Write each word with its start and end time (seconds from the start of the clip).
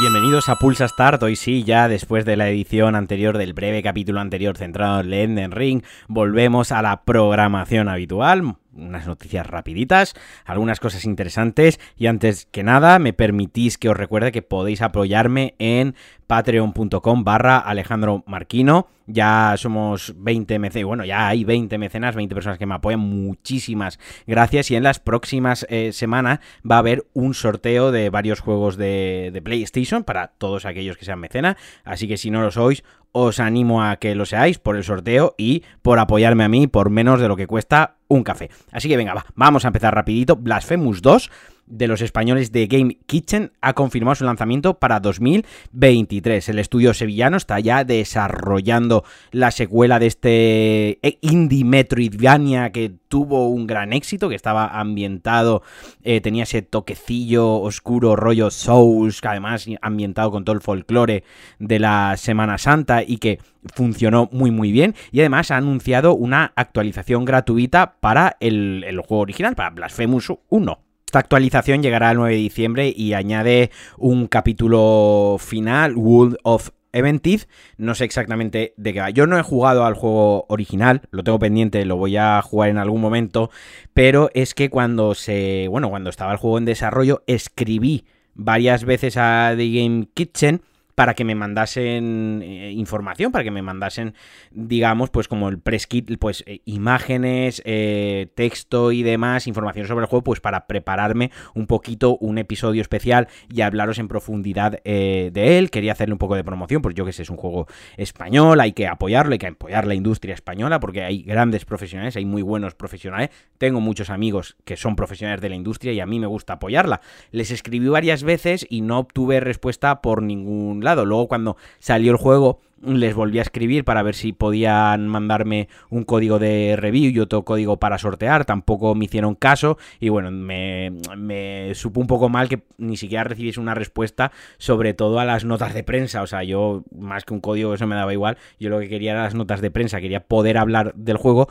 Bienvenidos 0.00 0.48
a 0.48 0.56
Pulsa 0.56 0.86
Start, 0.86 1.22
hoy 1.22 1.34
sí, 1.34 1.64
ya 1.64 1.88
después 1.88 2.24
de 2.24 2.36
la 2.36 2.48
edición 2.48 2.94
anterior 2.94 3.38
del 3.38 3.54
breve 3.54 3.82
capítulo 3.82 4.20
anterior 4.20 4.56
centrado 4.56 5.00
en 5.00 5.12
Elden 5.12 5.50
Ring, 5.50 5.82
volvemos 6.08 6.72
a 6.72 6.82
la 6.82 7.04
programación 7.04 7.88
habitual, 7.88 8.56
unas 8.76 9.06
noticias 9.06 9.46
rapiditas, 9.46 10.14
algunas 10.44 10.80
cosas 10.80 11.04
interesantes 11.04 11.80
y 11.96 12.06
antes 12.06 12.46
que 12.46 12.62
nada 12.62 12.98
me 12.98 13.12
permitís 13.12 13.78
que 13.78 13.88
os 13.88 13.96
recuerde 13.96 14.32
que 14.32 14.42
podéis 14.42 14.82
apoyarme 14.82 15.54
en 15.58 15.94
patreon.com 16.26 17.24
barra 17.24 17.58
Alejandro 17.58 18.24
Marquino. 18.26 18.88
Ya 19.06 19.54
somos 19.58 20.14
20 20.16 20.58
mecenas, 20.58 20.86
bueno, 20.86 21.04
ya 21.04 21.28
hay 21.28 21.44
20 21.44 21.76
mecenas, 21.76 22.14
20 22.14 22.34
personas 22.34 22.58
que 22.58 22.64
me 22.64 22.74
apoyan, 22.74 23.00
muchísimas 23.00 23.98
gracias 24.26 24.70
y 24.70 24.76
en 24.76 24.82
las 24.82 24.98
próximas 24.98 25.66
eh, 25.68 25.92
semanas 25.92 26.40
va 26.68 26.76
a 26.76 26.78
haber 26.78 27.06
un 27.12 27.34
sorteo 27.34 27.92
de 27.92 28.08
varios 28.08 28.40
juegos 28.40 28.78
de, 28.78 29.30
de 29.30 29.42
PlayStation 29.42 30.04
para 30.04 30.28
todos 30.28 30.64
aquellos 30.64 30.96
que 30.96 31.04
sean 31.04 31.20
mecenas, 31.20 31.56
así 31.84 32.08
que 32.08 32.16
si 32.16 32.30
no 32.30 32.40
lo 32.40 32.50
sois, 32.50 32.82
os 33.12 33.38
animo 33.38 33.82
a 33.84 33.96
que 33.96 34.14
lo 34.14 34.26
seáis 34.26 34.58
por 34.58 34.76
el 34.76 34.84
sorteo 34.84 35.34
y 35.38 35.62
por 35.82 35.98
apoyarme 35.98 36.44
a 36.44 36.48
mí 36.48 36.66
por 36.66 36.90
menos 36.90 37.20
de 37.20 37.28
lo 37.28 37.36
que 37.36 37.46
cuesta 37.46 37.96
un 38.08 38.22
café. 38.22 38.50
Así 38.72 38.88
que 38.88 38.96
venga, 38.96 39.14
va, 39.14 39.26
vamos 39.34 39.64
a 39.64 39.68
empezar 39.68 39.94
rapidito. 39.94 40.36
Blasphemous 40.36 41.02
2 41.02 41.30
de 41.66 41.88
los 41.88 42.00
españoles 42.00 42.52
de 42.52 42.66
Game 42.66 42.98
Kitchen 43.06 43.52
ha 43.60 43.72
confirmado 43.72 44.14
su 44.14 44.24
lanzamiento 44.24 44.78
para 44.78 45.00
2023. 45.00 46.48
El 46.48 46.58
estudio 46.58 46.94
sevillano 46.94 47.36
está 47.36 47.58
ya 47.60 47.84
desarrollando 47.84 49.04
la 49.30 49.50
secuela 49.50 49.98
de 49.98 50.06
este 50.06 50.98
eh, 51.06 51.18
indie 51.20 51.64
Metroidvania 51.64 52.70
que 52.70 52.92
tuvo 53.08 53.48
un 53.48 53.66
gran 53.66 53.92
éxito, 53.92 54.28
que 54.28 54.34
estaba 54.34 54.78
ambientado, 54.78 55.62
eh, 56.02 56.20
tenía 56.20 56.42
ese 56.42 56.62
toquecillo 56.62 57.60
oscuro, 57.60 58.16
rollo 58.16 58.50
Souls, 58.50 59.20
que 59.20 59.28
además 59.28 59.66
ambientado 59.80 60.30
con 60.30 60.44
todo 60.44 60.56
el 60.56 60.62
folclore 60.62 61.24
de 61.58 61.78
la 61.78 62.16
Semana 62.16 62.58
Santa 62.58 63.02
y 63.02 63.18
que 63.18 63.38
funcionó 63.74 64.28
muy 64.32 64.50
muy 64.50 64.72
bien. 64.72 64.94
Y 65.12 65.20
además 65.20 65.50
ha 65.50 65.56
anunciado 65.56 66.14
una 66.14 66.52
actualización 66.56 67.24
gratuita 67.24 67.94
para 68.00 68.36
el, 68.40 68.84
el 68.86 69.00
juego 69.00 69.22
original, 69.22 69.54
para 69.54 69.70
Blasphemous 69.70 70.32
1. 70.48 70.83
Esta 71.14 71.20
actualización 71.20 71.80
llegará 71.80 72.10
el 72.10 72.16
9 72.16 72.34
de 72.34 72.40
diciembre 72.40 72.92
y 72.96 73.12
añade 73.12 73.70
un 73.98 74.26
capítulo 74.26 75.36
final, 75.38 75.94
World 75.94 76.38
of 76.42 76.70
Eventid, 76.92 77.42
no 77.76 77.94
sé 77.94 78.04
exactamente 78.04 78.74
de 78.76 78.92
qué 78.92 78.98
va. 78.98 79.10
Yo 79.10 79.28
no 79.28 79.38
he 79.38 79.42
jugado 79.42 79.84
al 79.84 79.94
juego 79.94 80.44
original, 80.48 81.02
lo 81.12 81.22
tengo 81.22 81.38
pendiente, 81.38 81.84
lo 81.84 81.96
voy 81.96 82.16
a 82.16 82.42
jugar 82.42 82.70
en 82.70 82.78
algún 82.78 83.00
momento, 83.00 83.52
pero 83.92 84.28
es 84.34 84.54
que 84.54 84.70
cuando 84.70 85.14
se, 85.14 85.68
bueno, 85.68 85.88
cuando 85.88 86.10
estaba 86.10 86.32
el 86.32 86.38
juego 86.38 86.58
en 86.58 86.64
desarrollo, 86.64 87.22
escribí 87.28 88.06
varias 88.34 88.82
veces 88.82 89.16
a 89.16 89.54
The 89.56 89.70
Game 89.70 90.08
Kitchen 90.14 90.62
para 90.94 91.14
que 91.14 91.24
me 91.24 91.34
mandasen 91.34 92.40
eh, 92.42 92.72
información, 92.72 93.32
para 93.32 93.44
que 93.44 93.50
me 93.50 93.62
mandasen, 93.62 94.14
digamos, 94.50 95.10
pues 95.10 95.28
como 95.28 95.48
el 95.48 95.58
press 95.58 95.86
kit, 95.86 96.10
pues 96.18 96.44
eh, 96.46 96.60
imágenes, 96.64 97.62
eh, 97.64 98.28
texto 98.34 98.92
y 98.92 99.02
demás, 99.02 99.46
información 99.46 99.86
sobre 99.86 100.04
el 100.04 100.08
juego, 100.08 100.24
pues 100.24 100.40
para 100.40 100.66
prepararme 100.66 101.30
un 101.54 101.66
poquito 101.66 102.16
un 102.18 102.38
episodio 102.38 102.80
especial 102.80 103.28
y 103.52 103.62
hablaros 103.62 103.98
en 103.98 104.08
profundidad 104.08 104.82
de 104.84 105.58
él. 105.58 105.70
Quería 105.70 105.92
hacerle 105.92 106.12
un 106.12 106.18
poco 106.18 106.36
de 106.36 106.44
promoción, 106.44 106.82
pues 106.82 106.94
yo 106.94 107.04
que 107.04 107.12
sé, 107.12 107.22
es 107.22 107.30
un 107.30 107.36
juego 107.36 107.66
español, 107.96 108.60
hay 108.60 108.72
que 108.72 108.86
apoyarlo, 108.86 109.32
hay 109.32 109.38
que 109.38 109.46
apoyar 109.48 109.86
la 109.86 109.94
industria 109.94 110.34
española, 110.34 110.80
porque 110.80 111.02
hay 111.02 111.22
grandes 111.22 111.64
profesionales, 111.64 112.16
hay 112.16 112.24
muy 112.24 112.42
buenos 112.42 112.74
profesionales. 112.74 113.30
Tengo 113.58 113.80
muchos 113.80 114.10
amigos 114.10 114.56
que 114.64 114.76
son 114.76 114.96
profesionales 114.96 115.40
de 115.40 115.48
la 115.48 115.56
industria 115.56 115.92
y 115.92 116.00
a 116.00 116.06
mí 116.06 116.20
me 116.20 116.26
gusta 116.26 116.54
apoyarla. 116.54 117.00
Les 117.30 117.50
escribí 117.50 117.88
varias 117.88 118.22
veces 118.22 118.66
y 118.68 118.82
no 118.82 118.98
obtuve 118.98 119.40
respuesta 119.40 120.00
por 120.00 120.22
ningún 120.22 120.83
lado. 120.84 121.04
Luego 121.04 121.28
cuando 121.28 121.56
salió 121.78 122.12
el 122.12 122.18
juego 122.18 122.60
les 122.86 123.14
volví 123.14 123.38
a 123.38 123.42
escribir 123.42 123.84
para 123.84 124.02
ver 124.02 124.14
si 124.14 124.32
podían 124.32 125.08
mandarme 125.08 125.68
un 125.90 126.04
código 126.04 126.38
de 126.38 126.76
review 126.76 127.10
y 127.10 127.20
otro 127.20 127.42
código 127.42 127.78
para 127.78 127.98
sortear. 127.98 128.44
Tampoco 128.44 128.94
me 128.94 129.06
hicieron 129.06 129.34
caso 129.34 129.78
y 130.00 130.08
bueno, 130.08 130.30
me, 130.30 130.92
me 131.16 131.74
supo 131.74 132.00
un 132.00 132.06
poco 132.06 132.28
mal 132.28 132.48
que 132.48 132.62
ni 132.78 132.96
siquiera 132.96 133.24
recibiese 133.24 133.60
una 133.60 133.74
respuesta, 133.74 134.32
sobre 134.58 134.94
todo 134.94 135.18
a 135.18 135.24
las 135.24 135.44
notas 135.44 135.74
de 135.74 135.82
prensa. 135.82 136.22
O 136.22 136.26
sea, 136.26 136.42
yo 136.42 136.84
más 136.96 137.24
que 137.24 137.34
un 137.34 137.40
código, 137.40 137.74
eso 137.74 137.86
me 137.86 137.96
daba 137.96 138.12
igual. 138.12 138.36
Yo 138.60 138.70
lo 138.70 138.80
que 138.80 138.88
quería 138.88 139.12
era 139.12 139.24
las 139.24 139.34
notas 139.34 139.60
de 139.60 139.70
prensa, 139.70 140.00
quería 140.00 140.20
poder 140.20 140.58
hablar 140.58 140.94
del 140.94 141.16
juego 141.16 141.48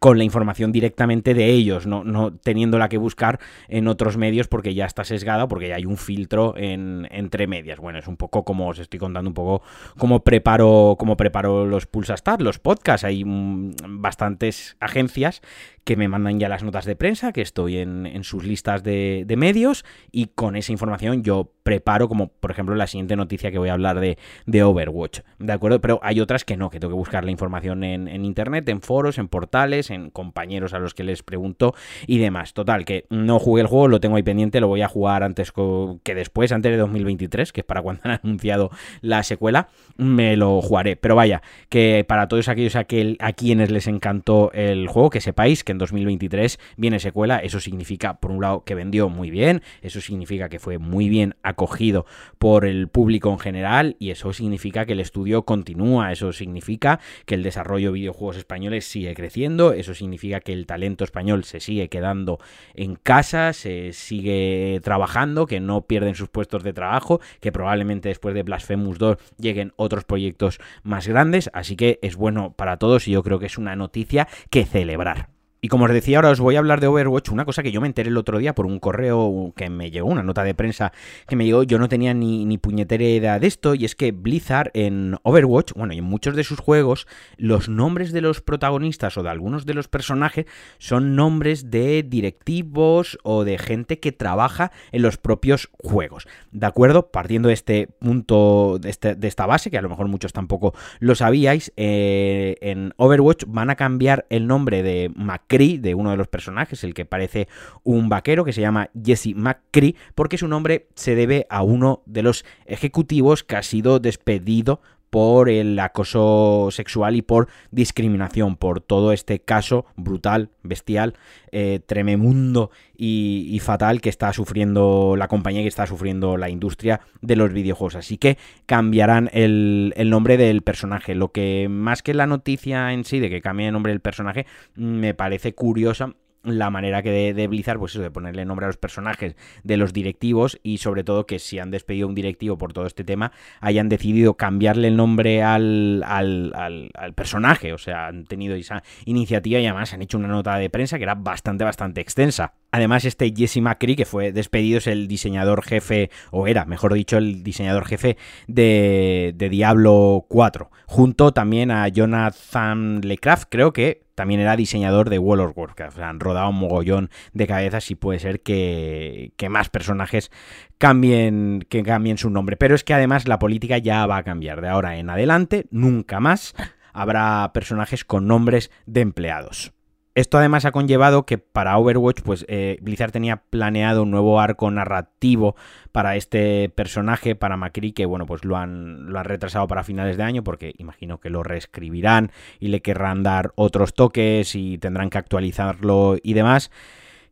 con 0.00 0.16
la 0.16 0.24
información 0.24 0.72
directamente 0.72 1.34
de 1.34 1.50
ellos, 1.50 1.86
no, 1.86 2.04
no 2.04 2.32
teniéndola 2.32 2.88
que 2.88 2.96
buscar 2.96 3.38
en 3.68 3.86
otros 3.86 4.16
medios 4.16 4.48
porque 4.48 4.72
ya 4.72 4.86
está 4.86 5.04
sesgada, 5.04 5.46
porque 5.46 5.68
ya 5.68 5.76
hay 5.76 5.84
un 5.84 5.98
filtro 5.98 6.56
en, 6.56 7.06
entre 7.10 7.46
medias. 7.46 7.78
Bueno, 7.78 7.98
es 7.98 8.08
un 8.08 8.16
poco 8.16 8.42
como 8.42 8.68
os 8.68 8.78
estoy 8.78 8.98
contando 8.98 9.28
un 9.28 9.34
poco 9.34 9.62
cómo 9.98 10.24
preparo, 10.24 10.96
cómo 10.98 11.18
preparo 11.18 11.66
los 11.66 11.84
Pulsastar, 11.84 12.40
los 12.40 12.58
podcasts. 12.58 13.04
Hay 13.04 13.26
mm, 13.26 13.74
bastantes 14.00 14.78
agencias 14.80 15.42
que 15.90 15.96
me 15.96 16.06
mandan 16.06 16.38
ya 16.38 16.48
las 16.48 16.62
notas 16.62 16.84
de 16.84 16.94
prensa, 16.94 17.32
que 17.32 17.40
estoy 17.40 17.78
en, 17.78 18.22
sus 18.22 18.44
listas 18.44 18.84
de, 18.84 19.26
medios 19.36 19.84
y 20.12 20.26
con 20.26 20.54
esa 20.54 20.70
información 20.70 21.24
yo 21.24 21.50
preparo 21.64 22.08
como 22.08 22.28
por 22.28 22.52
ejemplo 22.52 22.76
la 22.76 22.86
siguiente 22.86 23.16
noticia 23.16 23.50
que 23.50 23.58
voy 23.58 23.70
a 23.70 23.72
hablar 23.72 23.98
de, 23.98 24.16
de 24.46 24.62
Overwatch, 24.62 25.22
¿de 25.40 25.52
acuerdo? 25.52 25.80
Pero 25.80 25.98
hay 26.04 26.20
otras 26.20 26.44
que 26.44 26.56
no, 26.56 26.70
que 26.70 26.78
tengo 26.78 26.92
que 26.92 26.98
buscar 26.98 27.24
la 27.24 27.32
información 27.32 27.82
en, 27.82 28.06
en, 28.06 28.24
internet, 28.24 28.68
en 28.68 28.82
foros, 28.82 29.18
en 29.18 29.26
portales, 29.26 29.90
en 29.90 30.10
compañeros 30.10 30.74
a 30.74 30.78
los 30.78 30.94
que 30.94 31.02
les 31.02 31.24
pregunto 31.24 31.74
y 32.06 32.18
demás. 32.18 32.54
Total, 32.54 32.84
que 32.84 33.06
no 33.10 33.40
jugué 33.40 33.62
el 33.62 33.66
juego, 33.66 33.88
lo 33.88 33.98
tengo 33.98 34.14
ahí 34.14 34.22
pendiente, 34.22 34.60
lo 34.60 34.68
voy 34.68 34.82
a 34.82 34.88
jugar 34.88 35.24
antes 35.24 35.50
que 35.50 36.14
después, 36.14 36.52
antes 36.52 36.70
de 36.70 36.78
2023, 36.78 37.52
que 37.52 37.62
es 37.62 37.66
para 37.66 37.82
cuando 37.82 38.02
han 38.04 38.20
anunciado 38.22 38.70
la 39.00 39.24
secuela, 39.24 39.70
me 39.96 40.36
lo 40.36 40.62
jugaré. 40.62 40.94
Pero 40.94 41.16
vaya, 41.16 41.42
que 41.68 42.04
para 42.06 42.28
todos 42.28 42.48
aquellos 42.48 42.76
a, 42.76 42.86
a 43.18 43.32
quienes 43.32 43.72
les 43.72 43.88
encantó 43.88 44.52
el 44.52 44.86
juego, 44.86 45.10
que 45.10 45.20
sepáis 45.20 45.64
que 45.64 45.72
en 45.72 45.79
2023 45.80 46.60
viene 46.76 47.00
secuela, 47.00 47.38
eso 47.38 47.58
significa, 47.58 48.20
por 48.20 48.30
un 48.30 48.40
lado, 48.40 48.62
que 48.64 48.76
vendió 48.76 49.08
muy 49.08 49.30
bien, 49.30 49.62
eso 49.82 50.00
significa 50.00 50.48
que 50.48 50.60
fue 50.60 50.78
muy 50.78 51.08
bien 51.08 51.34
acogido 51.42 52.06
por 52.38 52.64
el 52.64 52.86
público 52.88 53.30
en 53.30 53.40
general 53.40 53.96
y 53.98 54.10
eso 54.10 54.32
significa 54.32 54.86
que 54.86 54.92
el 54.92 55.00
estudio 55.00 55.42
continúa, 55.42 56.12
eso 56.12 56.32
significa 56.32 57.00
que 57.26 57.34
el 57.34 57.42
desarrollo 57.42 57.88
de 57.88 57.94
videojuegos 57.94 58.36
españoles 58.36 58.84
sigue 58.84 59.14
creciendo, 59.14 59.72
eso 59.72 59.94
significa 59.94 60.40
que 60.40 60.52
el 60.52 60.66
talento 60.66 61.02
español 61.02 61.44
se 61.44 61.60
sigue 61.60 61.88
quedando 61.88 62.38
en 62.74 62.94
casa, 62.94 63.52
se 63.52 63.92
sigue 63.92 64.80
trabajando, 64.84 65.46
que 65.46 65.60
no 65.60 65.82
pierden 65.82 66.14
sus 66.14 66.28
puestos 66.28 66.62
de 66.62 66.72
trabajo, 66.72 67.20
que 67.40 67.52
probablemente 67.52 68.08
después 68.08 68.34
de 68.34 68.42
Blasphemous 68.42 68.98
2 68.98 69.16
lleguen 69.38 69.72
otros 69.76 70.04
proyectos 70.04 70.60
más 70.82 71.08
grandes, 71.08 71.50
así 71.52 71.76
que 71.76 71.98
es 72.02 72.16
bueno 72.16 72.52
para 72.52 72.76
todos 72.76 73.08
y 73.08 73.12
yo 73.12 73.22
creo 73.22 73.38
que 73.38 73.46
es 73.46 73.58
una 73.58 73.76
noticia 73.76 74.28
que 74.50 74.64
celebrar. 74.64 75.29
Y 75.62 75.68
como 75.68 75.84
os 75.84 75.92
decía, 75.92 76.16
ahora 76.16 76.30
os 76.30 76.40
voy 76.40 76.56
a 76.56 76.58
hablar 76.58 76.80
de 76.80 76.86
Overwatch, 76.86 77.30
una 77.30 77.44
cosa 77.44 77.62
que 77.62 77.70
yo 77.70 77.82
me 77.82 77.86
enteré 77.86 78.08
el 78.08 78.16
otro 78.16 78.38
día 78.38 78.54
por 78.54 78.64
un 78.64 78.78
correo 78.78 79.52
que 79.54 79.68
me 79.68 79.90
llegó, 79.90 80.08
una 80.08 80.22
nota 80.22 80.42
de 80.42 80.54
prensa 80.54 80.92
que 81.28 81.36
me 81.36 81.44
llegó, 81.44 81.64
yo 81.64 81.78
no 81.78 81.88
tenía 81.88 82.14
ni, 82.14 82.46
ni 82.46 82.56
puñetera 82.56 83.04
idea 83.04 83.38
de 83.38 83.46
esto, 83.46 83.74
y 83.74 83.84
es 83.84 83.94
que 83.94 84.12
Blizzard 84.12 84.70
en 84.72 85.16
Overwatch, 85.22 85.74
bueno, 85.74 85.92
y 85.92 85.98
en 85.98 86.04
muchos 86.04 86.34
de 86.34 86.44
sus 86.44 86.60
juegos, 86.60 87.06
los 87.36 87.68
nombres 87.68 88.12
de 88.12 88.22
los 88.22 88.40
protagonistas 88.40 89.18
o 89.18 89.22
de 89.22 89.28
algunos 89.28 89.66
de 89.66 89.74
los 89.74 89.86
personajes 89.86 90.46
son 90.78 91.14
nombres 91.14 91.70
de 91.70 92.04
directivos 92.04 93.18
o 93.22 93.44
de 93.44 93.58
gente 93.58 94.00
que 94.00 94.12
trabaja 94.12 94.72
en 94.92 95.02
los 95.02 95.18
propios 95.18 95.68
juegos, 95.78 96.26
¿de 96.52 96.66
acuerdo? 96.66 97.10
Partiendo 97.10 97.48
de 97.48 97.54
este 97.54 97.86
punto, 97.86 98.78
de, 98.80 98.88
este, 98.88 99.14
de 99.14 99.28
esta 99.28 99.44
base, 99.44 99.70
que 99.70 99.76
a 99.76 99.82
lo 99.82 99.90
mejor 99.90 100.08
muchos 100.08 100.32
tampoco 100.32 100.72
lo 101.00 101.14
sabíais, 101.14 101.70
eh, 101.76 102.56
en 102.62 102.94
Overwatch 102.96 103.44
van 103.46 103.68
a 103.68 103.76
cambiar 103.76 104.24
el 104.30 104.46
nombre 104.46 104.82
de 104.82 105.12
Mac 105.14 105.49
de 105.58 105.94
uno 105.96 106.12
de 106.12 106.16
los 106.16 106.28
personajes, 106.28 106.84
el 106.84 106.94
que 106.94 107.04
parece 107.04 107.48
un 107.82 108.08
vaquero, 108.08 108.44
que 108.44 108.52
se 108.52 108.60
llama 108.60 108.90
Jesse 109.04 109.34
McCree, 109.34 109.96
porque 110.14 110.38
su 110.38 110.46
nombre 110.46 110.86
se 110.94 111.16
debe 111.16 111.46
a 111.50 111.62
uno 111.62 112.02
de 112.06 112.22
los 112.22 112.44
ejecutivos 112.66 113.42
que 113.42 113.56
ha 113.56 113.62
sido 113.64 113.98
despedido 113.98 114.80
por 115.10 115.50
el 115.50 115.78
acoso 115.78 116.68
sexual 116.70 117.16
y 117.16 117.22
por 117.22 117.48
discriminación, 117.70 118.56
por 118.56 118.80
todo 118.80 119.12
este 119.12 119.40
caso 119.40 119.86
brutal, 119.96 120.50
bestial, 120.62 121.14
eh, 121.52 121.80
trememundo 121.84 122.70
y, 122.96 123.58
fatal 123.60 124.00
que 124.00 124.08
está 124.08 124.32
sufriendo 124.32 125.16
la 125.18 125.28
compañía, 125.28 125.62
que 125.62 125.68
está 125.68 125.86
sufriendo 125.86 126.36
la 126.36 126.48
industria 126.48 127.00
de 127.20 127.36
los 127.36 127.52
videojuegos. 127.52 127.96
Así 127.96 128.16
que 128.16 128.38
cambiarán 128.66 129.28
el, 129.32 129.92
el 129.96 130.10
nombre 130.10 130.36
del 130.36 130.62
personaje. 130.62 131.14
Lo 131.14 131.32
que 131.32 131.68
más 131.68 132.02
que 132.02 132.14
la 132.14 132.26
noticia 132.26 132.92
en 132.92 133.04
sí 133.04 133.18
de 133.18 133.28
que 133.28 133.42
cambie 133.42 133.66
el 133.66 133.72
nombre 133.72 133.92
del 133.92 134.00
personaje, 134.00 134.46
me 134.74 135.12
parece 135.14 135.54
curiosa 135.54 136.14
la 136.42 136.70
manera 136.70 137.02
que 137.02 137.34
de, 137.34 137.46
Blizzard, 137.48 137.78
pues 137.78 137.92
eso, 137.92 138.02
de 138.02 138.10
ponerle 138.10 138.44
nombre 138.44 138.64
a 138.64 138.68
los 138.68 138.78
personajes 138.78 139.36
de 139.62 139.76
los 139.76 139.92
directivos 139.92 140.58
y 140.62 140.78
sobre 140.78 141.04
todo 141.04 141.26
que 141.26 141.38
si 141.38 141.58
han 141.58 141.70
despedido 141.70 142.08
un 142.08 142.14
directivo 142.14 142.56
por 142.56 142.72
todo 142.72 142.86
este 142.86 143.04
tema, 143.04 143.32
hayan 143.60 143.88
decidido 143.88 144.34
cambiarle 144.34 144.88
el 144.88 144.96
nombre 144.96 145.42
al, 145.42 146.02
al, 146.06 146.52
al, 146.94 147.14
personaje. 147.14 147.72
O 147.72 147.78
sea, 147.78 148.06
han 148.06 148.24
tenido 148.24 148.54
esa 148.54 148.82
iniciativa 149.04 149.60
y 149.60 149.66
además 149.66 149.92
han 149.92 150.02
hecho 150.02 150.18
una 150.18 150.28
nota 150.28 150.56
de 150.56 150.70
prensa 150.70 150.96
que 150.96 151.04
era 151.04 151.14
bastante, 151.14 151.64
bastante 151.64 152.00
extensa. 152.00 152.54
Además, 152.72 153.04
este 153.04 153.32
Jesse 153.36 153.60
McCree, 153.60 153.96
que 153.96 154.04
fue 154.04 154.32
despedido, 154.32 154.78
es 154.78 154.86
el 154.86 155.08
diseñador 155.08 155.62
jefe, 155.62 156.10
o 156.30 156.46
era, 156.46 156.64
mejor 156.64 156.94
dicho, 156.94 157.18
el 157.18 157.42
diseñador 157.42 157.84
jefe 157.84 158.16
de, 158.46 159.32
de 159.34 159.48
Diablo 159.48 160.24
4. 160.28 160.70
Junto 160.86 161.32
también 161.32 161.70
a 161.70 161.86
Jonathan 161.88 163.00
Lecraft, 163.02 163.48
creo 163.50 163.72
que 163.72 164.09
también 164.20 164.40
era 164.40 164.54
diseñador 164.54 165.08
de 165.08 165.18
World 165.18 165.46
of 165.46 165.56
Warcraft. 165.56 165.98
Han 166.00 166.20
rodado 166.20 166.50
un 166.50 166.56
mogollón 166.56 167.08
de 167.32 167.46
cabezas 167.46 167.90
y 167.90 167.94
puede 167.94 168.18
ser 168.18 168.42
que, 168.42 169.32
que, 169.38 169.48
más 169.48 169.70
personajes 169.70 170.30
cambien, 170.76 171.64
que 171.70 171.82
cambien 171.82 172.18
su 172.18 172.28
nombre. 172.28 172.58
Pero 172.58 172.74
es 172.74 172.84
que 172.84 172.92
además 172.92 173.26
la 173.26 173.38
política 173.38 173.78
ya 173.78 174.04
va 174.04 174.18
a 174.18 174.22
cambiar. 174.22 174.60
De 174.60 174.68
ahora 174.68 174.98
en 174.98 175.08
adelante, 175.08 175.64
nunca 175.70 176.20
más 176.20 176.54
habrá 176.92 177.50
personajes 177.54 178.04
con 178.04 178.26
nombres 178.26 178.70
de 178.84 179.00
empleados. 179.00 179.72
Esto 180.16 180.38
además 180.38 180.64
ha 180.64 180.72
conllevado 180.72 181.24
que 181.24 181.38
para 181.38 181.78
Overwatch, 181.78 182.22
pues 182.22 182.44
eh, 182.48 182.78
Blizzard 182.82 183.12
tenía 183.12 183.36
planeado 183.36 184.02
un 184.02 184.10
nuevo 184.10 184.40
arco 184.40 184.68
narrativo 184.70 185.54
para 185.92 186.16
este 186.16 186.68
personaje, 186.68 187.36
para 187.36 187.56
Macri, 187.56 187.92
que 187.92 188.06
bueno, 188.06 188.26
pues 188.26 188.44
lo 188.44 188.56
han, 188.56 189.06
lo 189.06 189.18
han 189.20 189.24
retrasado 189.24 189.68
para 189.68 189.84
finales 189.84 190.16
de 190.16 190.24
año, 190.24 190.42
porque 190.42 190.74
imagino 190.78 191.20
que 191.20 191.30
lo 191.30 191.44
reescribirán 191.44 192.32
y 192.58 192.68
le 192.68 192.82
querrán 192.82 193.22
dar 193.22 193.52
otros 193.54 193.94
toques 193.94 194.56
y 194.56 194.78
tendrán 194.78 195.10
que 195.10 195.18
actualizarlo 195.18 196.16
y 196.20 196.32
demás. 196.34 196.72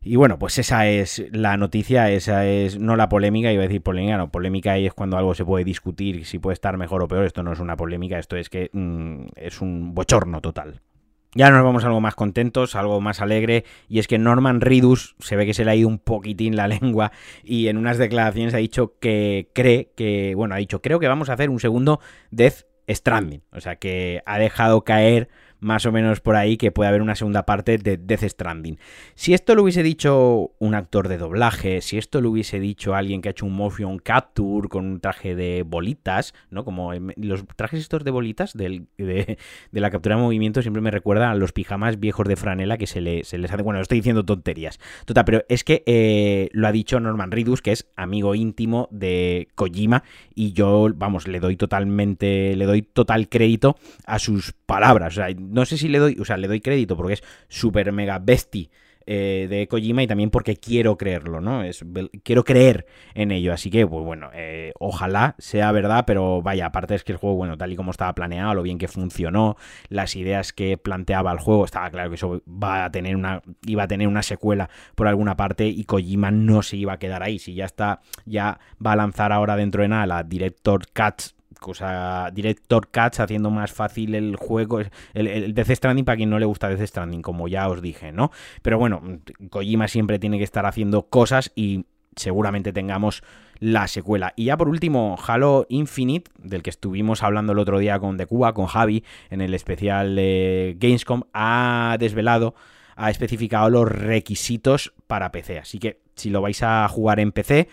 Y 0.01 0.15
bueno, 0.15 0.39
pues 0.39 0.57
esa 0.57 0.87
es 0.87 1.25
la 1.31 1.57
noticia, 1.57 2.09
esa 2.09 2.45
es 2.45 2.79
no 2.79 2.95
la 2.95 3.09
polémica, 3.09 3.51
iba 3.51 3.63
a 3.63 3.67
decir 3.67 3.81
polémica, 3.81 4.17
no, 4.17 4.31
polémica 4.31 4.77
es 4.77 4.93
cuando 4.93 5.17
algo 5.17 5.35
se 5.35 5.43
puede 5.43 5.65
discutir 5.65 6.25
si 6.25 6.39
puede 6.39 6.53
estar 6.53 6.77
mejor 6.77 7.03
o 7.03 7.09
peor, 7.09 7.25
esto 7.25 7.43
no 7.43 7.51
es 7.51 7.59
una 7.59 7.75
polémica, 7.75 8.17
esto 8.17 8.37
es 8.37 8.49
que 8.49 8.69
mm, 8.71 9.25
es 9.35 9.59
un 9.59 9.93
bochorno 9.93 10.39
total. 10.39 10.81
Ya 11.35 11.51
nos 11.51 11.63
vamos 11.63 11.85
algo 11.85 12.01
más 12.01 12.15
contentos, 12.15 12.75
algo 12.75 13.01
más 13.01 13.21
alegre, 13.21 13.63
y 13.87 13.99
es 13.99 14.07
que 14.07 14.17
Norman 14.17 14.61
Ridus 14.61 15.15
se 15.19 15.35
ve 15.35 15.45
que 15.45 15.53
se 15.53 15.63
le 15.63 15.71
ha 15.71 15.75
ido 15.75 15.87
un 15.87 15.99
poquitín 15.99 16.55
la 16.55 16.67
lengua 16.67 17.11
y 17.43 17.67
en 17.67 17.77
unas 17.77 17.99
declaraciones 17.99 18.55
ha 18.55 18.57
dicho 18.57 18.95
que 18.99 19.49
cree 19.53 19.91
que, 19.95 20.33
bueno, 20.35 20.55
ha 20.55 20.57
dicho, 20.57 20.81
creo 20.81 20.99
que 20.99 21.07
vamos 21.07 21.29
a 21.29 21.33
hacer 21.33 21.51
un 21.51 21.59
segundo 21.59 21.99
Death 22.31 22.65
Stranding, 22.89 23.43
o 23.51 23.61
sea 23.61 23.75
que 23.75 24.23
ha 24.25 24.39
dejado 24.39 24.83
caer 24.83 25.29
más 25.59 25.85
o 25.85 25.91
menos 25.91 26.19
por 26.21 26.35
ahí 26.35 26.57
que 26.57 26.71
puede 26.71 26.89
haber 26.89 27.01
una 27.01 27.15
segunda 27.15 27.45
parte 27.45 27.77
de 27.77 27.97
Death 27.97 28.23
Stranding. 28.23 28.77
Si 29.15 29.33
esto 29.33 29.55
lo 29.55 29.63
hubiese 29.63 29.83
dicho 29.83 30.51
un 30.59 30.75
actor 30.75 31.07
de 31.07 31.17
doblaje, 31.17 31.81
si 31.81 31.97
esto 31.97 32.21
lo 32.21 32.31
hubiese 32.31 32.59
dicho 32.59 32.95
alguien 32.95 33.21
que 33.21 33.29
ha 33.29 33.31
hecho 33.31 33.45
un 33.45 33.55
motion 33.55 33.99
capture 33.99 34.67
con 34.69 34.85
un 34.85 34.99
traje 34.99 35.35
de 35.35 35.63
bolitas, 35.65 36.33
¿no? 36.49 36.63
Como 36.63 36.93
los 36.93 37.45
trajes 37.55 37.79
estos 37.79 38.03
de 38.03 38.11
bolitas 38.11 38.53
de, 38.53 38.85
la 39.71 39.91
captura 39.91 40.15
de 40.15 40.21
movimiento 40.21 40.61
siempre 40.61 40.81
me 40.81 40.91
recuerdan 40.91 41.29
a 41.29 41.35
los 41.35 41.51
pijamas 41.51 41.99
viejos 41.99 42.27
de 42.27 42.35
franela 42.35 42.77
que 42.77 42.87
se, 42.87 43.01
les 43.01 43.33
hace. 43.33 43.63
Bueno, 43.63 43.81
estoy 43.81 43.99
diciendo 43.99 44.25
tonterías. 44.25 44.79
Total, 45.05 45.25
pero 45.25 45.43
es 45.49 45.63
que 45.63 45.83
eh, 45.85 46.49
lo 46.53 46.67
ha 46.67 46.71
dicho 46.71 46.99
Norman 46.99 47.31
Ridus, 47.31 47.61
que 47.61 47.71
es 47.71 47.89
amigo 47.95 48.35
íntimo 48.35 48.87
de 48.91 49.47
Kojima, 49.55 50.03
y 50.33 50.53
yo, 50.53 50.87
vamos, 50.95 51.27
le 51.27 51.39
doy 51.39 51.57
totalmente, 51.57 52.55
le 52.55 52.65
doy 52.65 52.81
total 52.81 53.29
crédito 53.29 53.77
a 54.05 54.19
sus 54.19 54.53
palabras. 54.65 55.13
O 55.13 55.15
sea, 55.15 55.27
no 55.49 55.65
sé 55.65 55.77
si 55.77 55.87
le 55.87 55.99
doy, 55.99 56.17
o 56.19 56.25
sea, 56.25 56.37
le 56.37 56.47
doy 56.47 56.61
crédito 56.61 56.95
porque 56.95 57.13
es 57.13 57.23
super 57.47 57.91
mega 57.91 58.19
bestie 58.19 58.69
eh, 59.11 59.47
de 59.49 59.67
Kojima 59.67 60.03
y 60.03 60.07
también 60.07 60.29
porque 60.29 60.57
quiero 60.57 60.95
creerlo, 60.95 61.41
¿no? 61.41 61.63
Es, 61.63 61.83
quiero 62.21 62.43
creer 62.43 62.85
en 63.15 63.31
ello, 63.31 63.53
así 63.53 63.71
que, 63.71 63.87
pues 63.87 64.05
bueno, 64.05 64.29
eh, 64.35 64.71
ojalá 64.77 65.33
sea 65.39 65.71
verdad, 65.71 66.03
pero 66.05 66.43
vaya, 66.43 66.67
aparte 66.67 66.93
es 66.93 67.03
que 67.03 67.13
el 67.13 67.17
juego, 67.17 67.35
bueno, 67.35 67.57
tal 67.57 67.73
y 67.73 67.75
como 67.75 67.89
estaba 67.89 68.13
planeado, 68.13 68.53
lo 68.53 68.61
bien 68.61 68.77
que 68.77 68.87
funcionó, 68.87 69.57
las 69.87 70.15
ideas 70.15 70.53
que 70.53 70.77
planteaba 70.77 71.31
el 71.31 71.39
juego, 71.39 71.65
estaba 71.65 71.89
claro 71.89 72.09
que 72.09 72.17
eso 72.17 72.43
va 72.47 72.85
a 72.85 72.91
tener 72.91 73.15
una, 73.15 73.41
iba 73.65 73.81
a 73.81 73.87
tener 73.87 74.07
una 74.07 74.21
secuela 74.21 74.69
por 74.93 75.07
alguna 75.07 75.35
parte 75.35 75.67
y 75.67 75.85
Kojima 75.85 76.29
no 76.29 76.61
se 76.61 76.77
iba 76.77 76.93
a 76.93 76.99
quedar 76.99 77.23
ahí, 77.23 77.39
si 77.39 77.55
ya 77.55 77.65
está, 77.65 78.01
ya 78.25 78.59
va 78.85 78.91
a 78.91 78.97
lanzar 78.97 79.31
ahora 79.31 79.55
dentro 79.55 79.81
de 79.81 79.87
nada 79.87 80.05
la 80.05 80.23
Director 80.23 80.83
Cuts 80.93 81.35
cosa 81.59 82.29
Director 82.31 82.87
Cuts 82.87 83.19
haciendo 83.19 83.51
más 83.51 83.71
fácil 83.71 84.15
el 84.15 84.35
juego, 84.35 84.79
el, 84.79 84.91
el, 85.13 85.53
Death 85.53 85.71
Stranding 85.71 86.05
para 86.05 86.17
quien 86.17 86.29
no 86.29 86.39
le 86.39 86.45
gusta 86.45 86.69
Death 86.69 86.87
Stranding, 86.87 87.21
como 87.21 87.47
ya 87.47 87.67
os 87.67 87.81
dije, 87.81 88.11
¿no? 88.11 88.31
Pero 88.61 88.77
bueno, 88.77 89.01
Kojima 89.49 89.87
siempre 89.87 90.19
tiene 90.19 90.37
que 90.37 90.43
estar 90.43 90.65
haciendo 90.65 91.03
cosas 91.03 91.51
y 91.55 91.85
seguramente 92.15 92.73
tengamos 92.73 93.23
la 93.59 93.87
secuela. 93.87 94.33
Y 94.35 94.45
ya 94.45 94.57
por 94.57 94.69
último, 94.69 95.17
Halo 95.25 95.65
Infinite, 95.69 96.31
del 96.37 96.63
que 96.63 96.69
estuvimos 96.69 97.23
hablando 97.23 97.53
el 97.53 97.59
otro 97.59 97.79
día 97.79 97.99
con 97.99 98.17
De 98.17 98.25
Cuba, 98.25 98.53
con 98.53 98.67
Javi, 98.67 99.03
en 99.29 99.41
el 99.41 99.53
especial 99.53 100.15
de 100.15 100.75
Gamescom, 100.79 101.23
ha 101.33 101.97
desvelado, 101.99 102.55
ha 102.95 103.09
especificado 103.09 103.69
los 103.69 103.89
requisitos 103.89 104.93
para 105.07 105.31
PC. 105.31 105.59
Así 105.59 105.79
que 105.79 106.01
si 106.15 106.29
lo 106.29 106.41
vais 106.41 106.61
a 106.63 106.87
jugar 106.87 107.19
en 107.19 107.31
PC, 107.31 107.67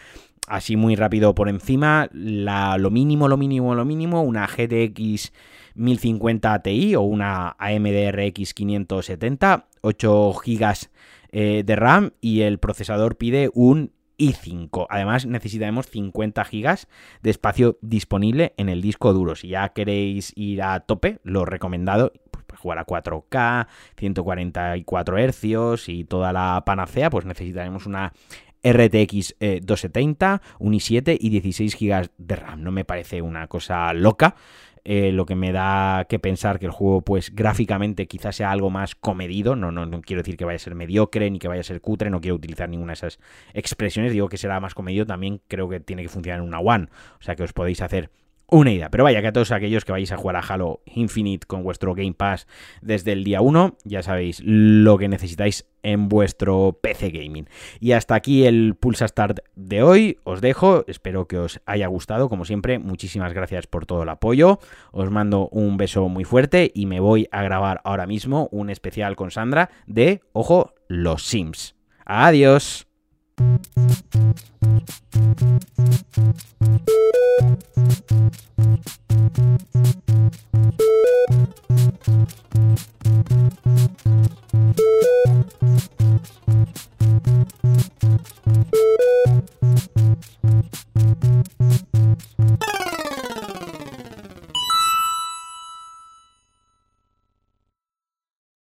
así 0.46 0.76
muy 0.76 0.96
rápido 0.96 1.34
por 1.34 1.48
encima, 1.48 2.08
la, 2.12 2.78
lo 2.78 2.90
mínimo, 2.90 3.28
lo 3.28 3.36
mínimo, 3.36 3.74
lo 3.74 3.84
mínimo, 3.84 4.22
una 4.22 4.46
GTX 4.46 5.32
1050 5.74 6.62
Ti 6.62 6.96
o 6.96 7.02
una 7.02 7.56
AMD 7.58 8.10
RX 8.12 8.54
570, 8.54 9.66
8 9.82 10.32
GB 10.32 10.88
de 11.32 11.76
RAM 11.76 12.12
y 12.22 12.42
el 12.42 12.58
procesador 12.58 13.16
pide 13.16 13.50
un 13.52 13.92
i5. 14.18 14.86
Además 14.88 15.26
necesitaremos 15.26 15.86
50 15.86 16.44
GB 16.44 16.78
de 17.22 17.30
espacio 17.30 17.78
disponible 17.82 18.54
en 18.56 18.68
el 18.68 18.82
disco 18.82 19.12
duro. 19.12 19.34
Si 19.34 19.48
ya 19.48 19.68
queréis 19.70 20.32
ir 20.36 20.62
a 20.62 20.80
tope, 20.80 21.18
lo 21.22 21.44
recomendado 21.44 22.12
pues, 22.30 22.60
jugar 22.60 22.78
a 22.78 22.86
4K, 22.86 23.66
144 23.96 25.16
Hz 25.18 25.88
y 25.88 26.04
toda 26.04 26.32
la 26.32 26.62
panacea, 26.64 27.10
pues 27.10 27.26
necesitaremos 27.26 27.86
una 27.86 28.12
RTX 28.72 29.36
270, 29.38 30.42
un 30.58 30.72
i7 30.74 31.16
y 31.20 31.28
16 31.30 31.76
GB 31.78 32.10
de 32.18 32.36
RAM. 32.36 32.62
No 32.62 32.72
me 32.72 32.84
parece 32.84 33.22
una 33.22 33.46
cosa 33.46 33.92
loca. 33.92 34.34
Eh, 34.88 35.10
lo 35.10 35.26
que 35.26 35.34
me 35.34 35.50
da 35.50 36.06
que 36.08 36.20
pensar 36.20 36.60
que 36.60 36.66
el 36.66 36.70
juego, 36.70 37.00
pues 37.00 37.34
gráficamente 37.34 38.06
quizás 38.06 38.36
sea 38.36 38.52
algo 38.52 38.70
más 38.70 38.94
comedido. 38.94 39.56
No, 39.56 39.72
no, 39.72 39.84
no 39.84 40.00
quiero 40.00 40.22
decir 40.22 40.36
que 40.36 40.44
vaya 40.44 40.54
a 40.56 40.60
ser 40.60 40.76
mediocre 40.76 41.28
ni 41.28 41.40
que 41.40 41.48
vaya 41.48 41.60
a 41.60 41.64
ser 41.64 41.80
cutre, 41.80 42.08
no 42.08 42.20
quiero 42.20 42.36
utilizar 42.36 42.68
ninguna 42.68 42.92
de 42.92 42.94
esas 42.94 43.18
expresiones. 43.52 44.12
Digo 44.12 44.28
que 44.28 44.36
será 44.36 44.60
más 44.60 44.74
comedido, 44.74 45.04
también 45.04 45.40
creo 45.48 45.68
que 45.68 45.80
tiene 45.80 46.02
que 46.02 46.08
funcionar 46.08 46.38
en 46.38 46.46
una 46.46 46.60
One. 46.60 46.86
O 47.18 47.22
sea 47.22 47.34
que 47.34 47.42
os 47.42 47.52
podéis 47.52 47.82
hacer 47.82 48.10
una 48.48 48.72
idea. 48.72 48.90
Pero 48.90 49.04
vaya 49.04 49.20
que 49.20 49.28
a 49.28 49.32
todos 49.32 49.52
aquellos 49.52 49.84
que 49.84 49.92
vais 49.92 50.10
a 50.12 50.16
jugar 50.16 50.36
a 50.36 50.40
Halo 50.40 50.82
Infinite 50.86 51.46
con 51.46 51.62
vuestro 51.62 51.94
Game 51.94 52.14
Pass 52.14 52.46
desde 52.80 53.12
el 53.12 53.24
día 53.24 53.40
1, 53.40 53.76
ya 53.84 54.02
sabéis 54.02 54.40
lo 54.44 54.98
que 54.98 55.08
necesitáis 55.08 55.66
en 55.82 56.08
vuestro 56.08 56.78
PC 56.80 57.10
Gaming. 57.10 57.48
Y 57.80 57.92
hasta 57.92 58.14
aquí 58.14 58.44
el 58.44 58.74
Pulsa 58.74 59.06
Start 59.06 59.38
de 59.54 59.82
hoy. 59.82 60.18
Os 60.24 60.40
dejo, 60.40 60.84
espero 60.88 61.26
que 61.26 61.38
os 61.38 61.60
haya 61.66 61.86
gustado. 61.86 62.28
Como 62.28 62.44
siempre, 62.44 62.78
muchísimas 62.78 63.32
gracias 63.32 63.66
por 63.66 63.86
todo 63.86 64.02
el 64.02 64.08
apoyo. 64.08 64.58
Os 64.92 65.10
mando 65.10 65.48
un 65.50 65.76
beso 65.76 66.08
muy 66.08 66.24
fuerte 66.24 66.72
y 66.74 66.86
me 66.86 67.00
voy 67.00 67.28
a 67.30 67.42
grabar 67.42 67.80
ahora 67.84 68.06
mismo 68.06 68.48
un 68.50 68.70
especial 68.70 69.16
con 69.16 69.30
Sandra 69.30 69.70
de, 69.86 70.20
ojo, 70.32 70.74
los 70.88 71.24
Sims. 71.24 71.76
Adiós. 72.04 72.86
Thank 74.78 74.90
you. 81.30 81.55